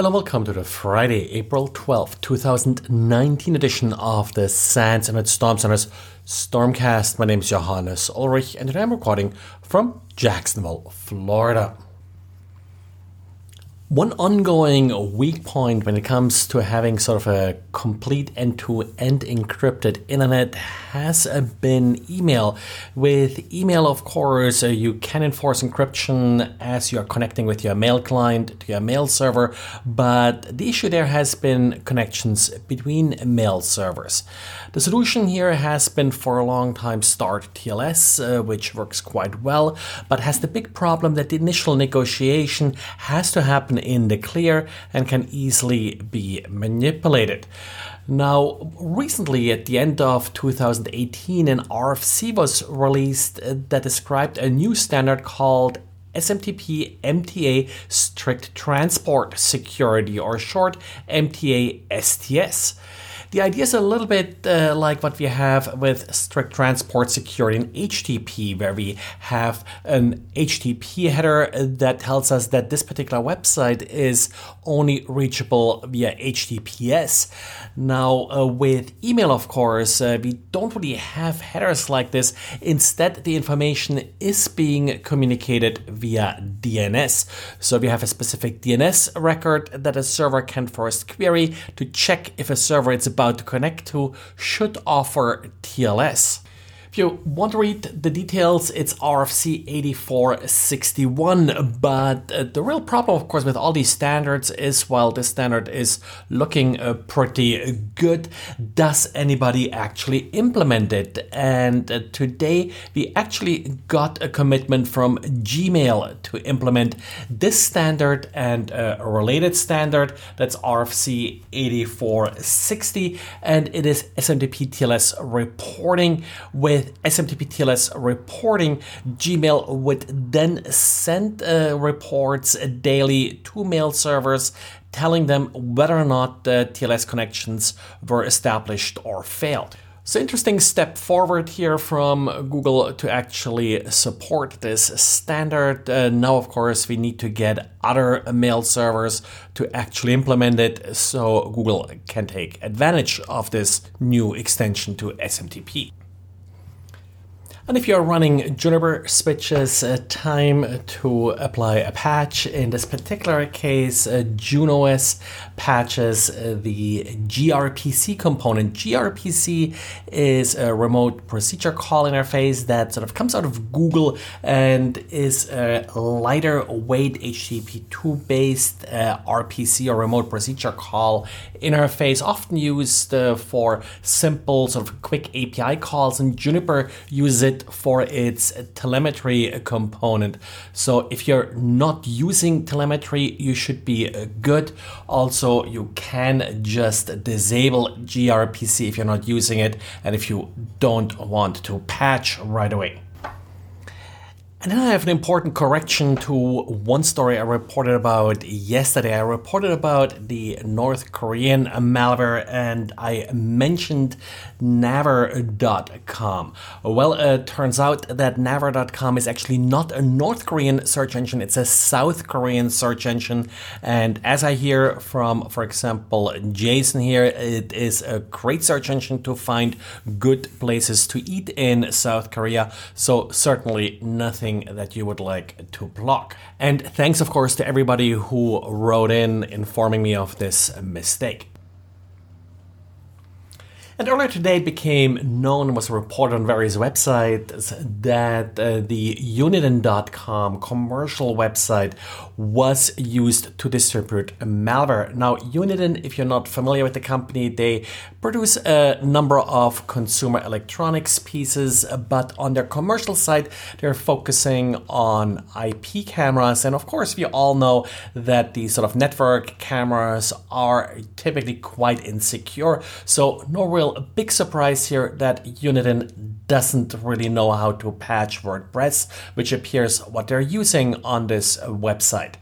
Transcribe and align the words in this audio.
Hello, 0.00 0.08
welcome 0.08 0.46
to 0.46 0.54
the 0.54 0.64
Friday, 0.64 1.30
April 1.32 1.68
12th, 1.68 2.22
2019 2.22 3.54
edition 3.54 3.92
of 3.92 4.32
the 4.32 4.48
SANS 4.48 5.10
and 5.10 5.28
Storm 5.28 5.58
Center's 5.58 5.88
Stormcast. 6.24 7.18
My 7.18 7.26
name 7.26 7.40
is 7.40 7.50
Johannes 7.50 8.08
Ulrich 8.08 8.54
and 8.54 8.66
today 8.66 8.80
I'm 8.80 8.92
recording 8.92 9.34
from 9.60 10.00
Jacksonville, 10.16 10.90
Florida. 10.90 11.76
One 13.90 14.12
ongoing 14.12 15.16
weak 15.16 15.42
point 15.42 15.84
when 15.84 15.96
it 15.96 16.04
comes 16.04 16.46
to 16.46 16.58
having 16.58 16.96
sort 17.00 17.22
of 17.22 17.26
a 17.26 17.56
complete 17.72 18.30
end 18.36 18.56
to 18.60 18.82
end 18.98 19.22
encrypted 19.22 20.04
internet 20.06 20.54
has 20.54 21.26
been 21.60 22.00
email. 22.08 22.56
With 22.94 23.52
email, 23.52 23.88
of 23.88 24.04
course, 24.04 24.62
uh, 24.62 24.68
you 24.68 24.94
can 24.94 25.24
enforce 25.24 25.60
encryption 25.60 26.54
as 26.60 26.92
you 26.92 27.00
are 27.00 27.04
connecting 27.04 27.46
with 27.46 27.64
your 27.64 27.74
mail 27.74 28.00
client 28.00 28.60
to 28.60 28.70
your 28.70 28.80
mail 28.80 29.08
server, 29.08 29.56
but 29.84 30.56
the 30.56 30.68
issue 30.68 30.88
there 30.88 31.06
has 31.06 31.34
been 31.34 31.82
connections 31.84 32.48
between 32.68 33.16
mail 33.26 33.60
servers. 33.60 34.22
The 34.72 34.80
solution 34.80 35.26
here 35.26 35.54
has 35.54 35.88
been 35.88 36.12
for 36.12 36.38
a 36.38 36.44
long 36.44 36.74
time 36.74 37.02
Start 37.02 37.48
TLS, 37.54 38.20
uh, 38.20 38.40
which 38.40 38.72
works 38.72 39.00
quite 39.00 39.42
well, 39.42 39.76
but 40.08 40.20
has 40.20 40.38
the 40.38 40.46
big 40.46 40.74
problem 40.74 41.14
that 41.14 41.30
the 41.30 41.36
initial 41.36 41.74
negotiation 41.74 42.76
has 42.98 43.32
to 43.32 43.42
happen 43.42 43.79
in 43.80 44.08
the 44.08 44.16
clear 44.18 44.68
and 44.92 45.08
can 45.08 45.28
easily 45.30 45.94
be 45.94 46.44
manipulated. 46.48 47.46
Now, 48.06 48.72
recently 48.80 49.52
at 49.52 49.66
the 49.66 49.78
end 49.78 50.00
of 50.00 50.32
2018, 50.32 51.48
an 51.48 51.60
RFC 51.68 52.34
was 52.34 52.62
released 52.68 53.40
that 53.42 53.82
described 53.82 54.38
a 54.38 54.50
new 54.50 54.74
standard 54.74 55.22
called 55.22 55.78
SMTP 56.14 56.98
MTA 57.02 57.68
Strict 57.88 58.54
Transport 58.54 59.38
Security, 59.38 60.18
or 60.18 60.38
short 60.38 60.76
MTA 61.08 61.82
STS. 62.02 62.74
The 63.30 63.40
idea 63.42 63.62
is 63.62 63.74
a 63.74 63.80
little 63.80 64.08
bit 64.08 64.44
uh, 64.44 64.74
like 64.76 65.04
what 65.04 65.16
we 65.20 65.26
have 65.26 65.78
with 65.78 66.12
strict 66.12 66.52
transport 66.52 67.10
security 67.10 67.58
in 67.58 67.68
HTTP, 67.68 68.58
where 68.58 68.74
we 68.74 68.98
have 69.20 69.64
an 69.84 70.26
HTTP 70.34 71.10
header 71.10 71.48
that 71.54 72.00
tells 72.00 72.32
us 72.32 72.48
that 72.48 72.70
this 72.70 72.82
particular 72.82 73.22
website 73.22 73.82
is 73.82 74.30
only 74.64 75.04
reachable 75.08 75.84
via 75.86 76.16
HTTPS. 76.16 77.30
Now, 77.76 78.28
uh, 78.30 78.46
with 78.46 78.92
email, 79.04 79.30
of 79.30 79.46
course, 79.46 80.00
uh, 80.00 80.18
we 80.20 80.32
don't 80.50 80.74
really 80.74 80.94
have 80.94 81.40
headers 81.40 81.88
like 81.88 82.10
this. 82.10 82.34
Instead, 82.60 83.22
the 83.22 83.36
information 83.36 84.12
is 84.18 84.48
being 84.48 84.98
communicated 85.02 85.78
via 85.86 86.42
DNS. 86.60 87.30
So 87.60 87.78
we 87.78 87.86
have 87.86 88.02
a 88.02 88.08
specific 88.08 88.60
DNS 88.60 89.10
record 89.14 89.70
that 89.72 89.96
a 89.96 90.02
server 90.02 90.42
can 90.42 90.66
first 90.66 91.06
query 91.06 91.54
to 91.76 91.84
check 91.84 92.32
if 92.36 92.50
a 92.50 92.56
server 92.56 92.90
is 92.90 93.06
about 93.20 93.36
to 93.36 93.44
connect 93.44 93.86
to 93.86 94.14
should 94.34 94.78
offer 94.86 95.50
TLS. 95.62 96.40
If 96.90 96.98
you 96.98 97.20
want 97.24 97.52
to 97.52 97.58
read 97.58 97.82
the 97.82 98.10
details, 98.10 98.70
it's 98.70 98.94
RFC 98.94 99.62
8461. 99.68 101.76
But 101.80 102.32
uh, 102.32 102.42
the 102.42 102.64
real 102.64 102.80
problem, 102.80 103.22
of 103.22 103.28
course, 103.28 103.44
with 103.44 103.56
all 103.56 103.72
these 103.72 103.90
standards 103.90 104.50
is 104.50 104.90
while 104.90 105.12
this 105.12 105.28
standard 105.28 105.68
is 105.68 106.00
looking 106.30 106.80
uh, 106.80 106.94
pretty 106.94 107.78
good, 107.94 108.28
does 108.74 109.08
anybody 109.14 109.72
actually 109.72 110.30
implement 110.30 110.92
it? 110.92 111.28
And 111.30 111.92
uh, 111.92 112.00
today 112.10 112.72
we 112.92 113.12
actually 113.14 113.78
got 113.86 114.20
a 114.20 114.28
commitment 114.28 114.88
from 114.88 115.18
Gmail 115.18 116.20
to 116.22 116.38
implement 116.38 116.96
this 117.30 117.64
standard 117.64 118.28
and 118.34 118.72
a 118.72 118.98
related 119.00 119.54
standard 119.54 120.14
that's 120.36 120.56
RFC 120.56 121.44
8460. 121.52 123.20
And 123.42 123.70
it 123.72 123.86
is 123.86 124.08
SMTP 124.18 124.70
TLS 124.70 125.14
reporting 125.20 126.24
with 126.52 126.79
with 126.80 127.02
SMTP 127.02 127.46
TLS 127.46 127.92
reporting, 127.94 128.80
Gmail 129.06 129.68
would 129.68 130.32
then 130.32 130.64
send 130.72 131.42
uh, 131.42 131.78
reports 131.78 132.54
daily 132.80 133.40
to 133.44 133.64
mail 133.64 133.92
servers 133.92 134.52
telling 134.92 135.26
them 135.26 135.50
whether 135.76 135.96
or 135.96 136.04
not 136.04 136.44
the 136.44 136.68
TLS 136.72 137.06
connections 137.06 137.74
were 138.08 138.24
established 138.24 138.98
or 139.04 139.22
failed. 139.22 139.76
So, 140.04 140.18
interesting 140.18 140.58
step 140.58 140.96
forward 140.96 141.50
here 141.50 141.76
from 141.78 142.48
Google 142.50 142.92
to 142.94 143.12
actually 143.12 143.88
support 143.90 144.62
this 144.62 144.82
standard. 145.00 145.88
Uh, 145.88 146.08
now, 146.08 146.36
of 146.36 146.48
course, 146.48 146.88
we 146.88 146.96
need 146.96 147.18
to 147.18 147.28
get 147.28 147.70
other 147.84 148.24
mail 148.32 148.62
servers 148.62 149.22
to 149.54 149.68
actually 149.76 150.14
implement 150.14 150.58
it 150.58 150.96
so 150.96 151.50
Google 151.50 151.88
can 152.08 152.26
take 152.26 152.58
advantage 152.62 153.20
of 153.28 153.50
this 153.50 153.82
new 154.00 154.32
extension 154.34 154.96
to 154.96 155.12
SMTP. 155.12 155.92
And 157.70 157.78
if 157.78 157.86
you're 157.86 158.02
running 158.02 158.56
Juniper 158.56 159.04
switches, 159.06 159.84
uh, 159.84 159.98
time 160.08 160.82
to 160.98 161.30
apply 161.30 161.76
a 161.76 161.92
patch. 161.92 162.44
In 162.44 162.70
this 162.70 162.84
particular 162.84 163.46
case, 163.46 164.08
uh, 164.08 164.24
Junos 164.34 165.20
patches 165.54 166.30
uh, 166.30 166.58
the 166.60 167.04
gRPC 167.28 168.18
component. 168.18 168.72
gRPC 168.72 169.76
is 170.10 170.56
a 170.56 170.74
remote 170.74 171.28
procedure 171.28 171.70
call 171.70 172.06
interface 172.06 172.66
that 172.66 172.92
sort 172.92 173.04
of 173.04 173.14
comes 173.14 173.36
out 173.36 173.44
of 173.44 173.70
Google 173.70 174.18
and 174.42 174.98
is 175.08 175.48
a 175.50 175.86
lighter 175.94 176.64
weight 176.64 177.20
HTTP2 177.20 178.26
based 178.26 178.80
RPC 178.82 179.86
or 179.86 179.94
remote 179.94 180.28
procedure 180.28 180.72
call 180.72 181.28
interface, 181.62 182.20
often 182.20 182.56
used 182.56 183.14
for 183.36 183.80
simple, 184.02 184.66
sort 184.66 184.88
of 184.88 185.02
quick 185.02 185.28
API 185.36 185.76
calls. 185.76 186.18
And 186.18 186.36
Juniper 186.36 186.90
uses 187.10 187.42
it 187.42 187.59
for 187.64 188.02
its 188.02 188.52
telemetry 188.74 189.60
component. 189.64 190.38
So 190.72 191.08
if 191.10 191.26
you're 191.26 191.52
not 191.54 192.06
using 192.06 192.64
telemetry, 192.64 193.36
you 193.38 193.54
should 193.54 193.84
be 193.84 194.08
uh, 194.14 194.26
good. 194.40 194.72
Also, 195.08 195.64
you 195.64 195.90
can 195.94 196.62
just 196.62 197.22
disable 197.24 197.96
gRPC 197.98 198.88
if 198.88 198.96
you're 198.96 199.06
not 199.06 199.26
using 199.28 199.58
it 199.58 199.76
and 200.04 200.14
if 200.14 200.30
you 200.30 200.52
don't 200.78 201.18
want 201.18 201.62
to 201.64 201.80
patch 201.80 202.38
right 202.40 202.72
away. 202.72 203.00
And 204.62 204.70
then 204.70 204.78
I 204.78 204.90
have 204.90 205.04
an 205.04 205.08
important 205.08 205.54
correction 205.54 206.16
to 206.16 206.34
one 206.34 207.02
story 207.02 207.38
I 207.38 207.40
reported 207.40 207.94
about 207.94 208.44
yesterday. 208.44 209.14
I 209.14 209.20
reported 209.20 209.70
about 209.70 210.28
the 210.28 210.58
North 210.62 211.12
Korean 211.12 211.64
malware 211.64 212.44
and 212.46 212.92
I 212.98 213.26
mentioned 213.32 214.18
Naver.com. 214.60 216.52
Well, 216.82 217.14
it 217.14 217.46
turns 217.46 217.80
out 217.80 218.06
that 218.08 218.36
Naver.com 218.36 219.16
is 219.16 219.26
actually 219.26 219.56
not 219.56 219.92
a 219.92 220.02
North 220.02 220.44
Korean 220.44 220.84
search 220.84 221.16
engine, 221.16 221.40
it's 221.40 221.56
a 221.56 221.64
South 221.64 222.28
Korean 222.28 222.68
search 222.68 223.06
engine. 223.06 223.48
And 223.80 224.20
as 224.22 224.44
I 224.44 224.56
hear 224.56 225.00
from, 225.00 225.48
for 225.48 225.62
example, 225.62 226.34
Jason 226.52 227.00
here, 227.00 227.24
it 227.24 227.72
is 227.72 228.02
a 228.02 228.18
great 228.20 228.62
search 228.62 228.90
engine 228.90 229.22
to 229.22 229.34
find 229.34 229.76
good 230.18 230.50
places 230.60 231.06
to 231.06 231.20
eat 231.20 231.48
in 231.56 231.90
South 231.92 232.30
Korea. 232.30 232.70
So, 232.94 233.30
certainly 233.30 233.98
nothing 234.02 234.49
something 234.50 234.76
that 234.76 234.96
you 234.96 235.06
would 235.06 235.20
like 235.20 235.70
to 235.72 235.86
block. 235.86 236.36
And 236.58 236.82
thanks, 236.82 237.20
of 237.20 237.30
course, 237.30 237.56
to 237.56 237.66
everybody 237.66 238.12
who 238.12 238.60
wrote 238.66 239.10
in 239.10 239.44
informing 239.44 240.02
me 240.02 240.14
of 240.14 240.36
this 240.38 240.70
mistake. 240.82 241.46
And 244.00 244.08
earlier 244.08 244.28
today 244.28 244.56
it 244.56 244.64
became 244.64 245.20
known, 245.42 245.74
was 245.74 245.90
reported 245.90 246.36
on 246.36 246.46
various 246.46 246.74
websites, 246.74 247.74
that 248.00 248.58
uh, 248.58 248.80
the 248.80 249.14
Uniden.com 249.16 250.58
commercial 250.58 251.36
website 251.36 251.92
was 252.38 252.92
used 252.96 253.58
to 253.58 253.68
distribute 253.68 254.32
malware. 254.38 255.14
Now, 255.14 255.36
Uniden, 255.36 256.02
if 256.02 256.16
you're 256.16 256.26
not 256.26 256.48
familiar 256.48 256.82
with 256.82 256.94
the 256.94 257.00
company, 257.00 257.50
they 257.50 257.84
produce 258.22 258.56
a 258.56 258.98
number 259.04 259.38
of 259.38 259.86
consumer 259.86 260.42
electronics 260.46 261.18
pieces, 261.18 261.84
but 262.08 262.32
on 262.38 262.54
their 262.54 262.64
commercial 262.64 263.14
side, 263.14 263.50
they're 263.80 263.92
focusing 263.92 264.76
on 264.88 265.44
IP 265.62 266.06
cameras. 266.06 266.64
And 266.64 266.74
of 266.74 266.86
course, 266.86 267.16
we 267.18 267.26
all 267.26 267.54
know 267.54 267.84
that 268.14 268.54
these 268.54 268.72
sort 268.76 268.86
of 268.86 268.96
network 268.96 269.58
cameras 269.58 270.32
are 270.50 270.96
typically 271.16 271.56
quite 271.56 272.02
insecure. 272.02 272.82
So, 273.04 273.44
no 273.50 273.64
real 273.64 273.89
a 273.96 274.00
big 274.00 274.32
surprise 274.32 274.86
here 274.88 275.14
that 275.18 275.44
Uniden 275.44 276.46
doesn't 276.46 276.94
really 277.02 277.28
know 277.28 277.52
how 277.52 277.72
to 277.72 277.92
patch 277.92 278.42
WordPress, 278.42 279.10
which 279.34 279.52
appears 279.52 280.00
what 280.06 280.26
they're 280.26 280.40
using 280.40 281.02
on 281.04 281.28
this 281.28 281.56
website. 281.58 282.34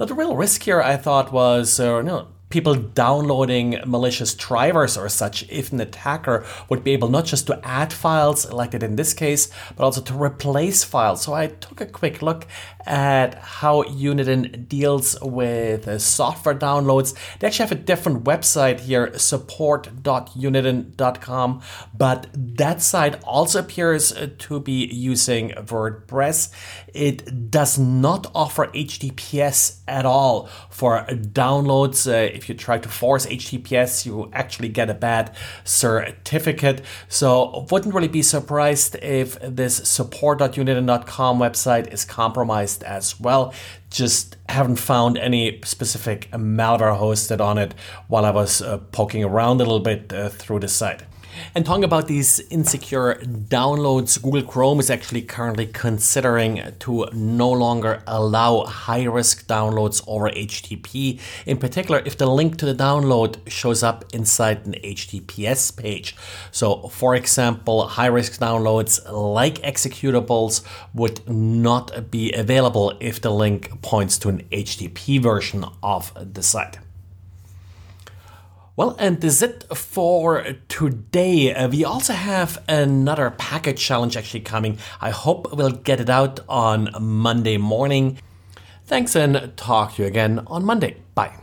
Now, 0.00 0.06
the 0.06 0.14
real 0.14 0.34
risk 0.36 0.62
here, 0.64 0.82
I 0.82 0.96
thought, 0.96 1.32
was 1.32 1.78
uh, 1.78 2.02
know, 2.02 2.28
people 2.52 2.74
downloading 2.74 3.80
malicious 3.86 4.34
drivers 4.34 4.96
or 4.96 5.08
such 5.08 5.48
if 5.48 5.72
an 5.72 5.80
attacker 5.80 6.44
would 6.68 6.84
be 6.84 6.92
able 6.92 7.08
not 7.08 7.24
just 7.24 7.46
to 7.46 7.58
add 7.64 7.92
files 7.92 8.52
like 8.52 8.74
it 8.74 8.82
in 8.82 8.96
this 8.96 9.14
case, 9.14 9.50
but 9.74 9.82
also 9.82 10.02
to 10.02 10.14
replace 10.14 10.84
files. 10.84 11.22
So 11.22 11.32
I 11.32 11.46
took 11.48 11.80
a 11.80 11.86
quick 11.86 12.22
look 12.22 12.46
at 12.86 13.34
how 13.34 13.82
Uniden 13.84 14.68
deals 14.68 15.18
with 15.22 15.88
uh, 15.88 15.98
software 15.98 16.54
downloads. 16.54 17.14
They 17.38 17.46
actually 17.46 17.68
have 17.68 17.72
a 17.72 17.76
different 17.76 18.24
website 18.24 18.80
here, 18.80 19.18
support.uniden.com, 19.18 21.62
but 21.96 22.26
that 22.34 22.82
site 22.82 23.24
also 23.24 23.60
appears 23.60 24.12
uh, 24.12 24.28
to 24.38 24.60
be 24.60 24.84
using 24.86 25.50
WordPress. 25.50 26.52
It 26.92 27.50
does 27.50 27.78
not 27.78 28.30
offer 28.34 28.66
HTTPS 28.66 29.78
at 29.88 30.04
all 30.04 30.50
for 30.68 31.06
downloads. 31.06 32.06
Uh, 32.06 32.38
if 32.42 32.48
you 32.48 32.54
try 32.56 32.78
to 32.78 32.88
force 32.88 33.26
HTTPS, 33.26 34.04
you 34.04 34.28
actually 34.32 34.68
get 34.68 34.90
a 34.90 34.94
bad 34.94 35.34
certificate. 35.64 36.82
So, 37.08 37.66
wouldn't 37.70 37.94
really 37.94 38.08
be 38.08 38.22
surprised 38.22 38.96
if 38.96 39.38
this 39.40 39.76
support.uniden.com 39.88 41.38
website 41.38 41.92
is 41.92 42.04
compromised 42.04 42.82
as 42.82 43.20
well. 43.20 43.54
Just 43.90 44.36
haven't 44.48 44.76
found 44.76 45.18
any 45.18 45.60
specific 45.64 46.30
malware 46.32 46.98
hosted 46.98 47.40
on 47.40 47.58
it 47.58 47.74
while 48.08 48.24
I 48.24 48.30
was 48.30 48.60
uh, 48.60 48.78
poking 48.78 49.22
around 49.22 49.56
a 49.60 49.64
little 49.64 49.80
bit 49.80 50.12
uh, 50.12 50.28
through 50.28 50.60
the 50.60 50.68
site. 50.68 51.02
And 51.54 51.64
talking 51.64 51.84
about 51.84 52.08
these 52.08 52.40
insecure 52.50 53.14
downloads, 53.14 54.20
Google 54.20 54.42
Chrome 54.42 54.80
is 54.80 54.90
actually 54.90 55.22
currently 55.22 55.66
considering 55.66 56.60
to 56.80 57.06
no 57.12 57.50
longer 57.50 58.02
allow 58.06 58.64
high 58.64 59.04
risk 59.04 59.46
downloads 59.46 60.02
over 60.06 60.30
HTTP. 60.30 61.20
In 61.46 61.58
particular, 61.58 62.02
if 62.04 62.16
the 62.16 62.26
link 62.26 62.56
to 62.58 62.66
the 62.66 62.74
download 62.74 63.36
shows 63.50 63.82
up 63.82 64.04
inside 64.12 64.66
an 64.66 64.74
HTTPS 64.84 65.76
page. 65.76 66.16
So, 66.50 66.88
for 66.88 67.14
example, 67.14 67.86
high 67.88 68.06
risk 68.06 68.40
downloads 68.40 69.00
like 69.10 69.56
executables 69.62 70.62
would 70.94 71.28
not 71.28 72.10
be 72.10 72.32
available 72.32 72.94
if 73.00 73.20
the 73.20 73.30
link 73.30 73.82
points 73.82 74.18
to 74.18 74.28
an 74.28 74.42
HTTP 74.50 75.20
version 75.20 75.64
of 75.82 76.12
the 76.34 76.42
site. 76.42 76.78
Well, 78.74 78.96
and 78.98 79.20
this 79.20 79.34
is 79.34 79.42
it 79.42 79.76
for 79.76 80.44
today. 80.68 81.54
Uh, 81.54 81.68
we 81.68 81.84
also 81.84 82.14
have 82.14 82.62
another 82.66 83.30
package 83.30 83.78
challenge 83.78 84.16
actually 84.16 84.40
coming. 84.40 84.78
I 84.98 85.10
hope 85.10 85.52
we'll 85.52 85.72
get 85.72 86.00
it 86.00 86.08
out 86.08 86.40
on 86.48 86.88
Monday 86.98 87.58
morning. 87.58 88.18
Thanks 88.86 89.14
and 89.14 89.52
talk 89.56 89.96
to 89.96 90.02
you 90.02 90.08
again 90.08 90.40
on 90.46 90.64
Monday. 90.64 90.96
Bye. 91.14 91.41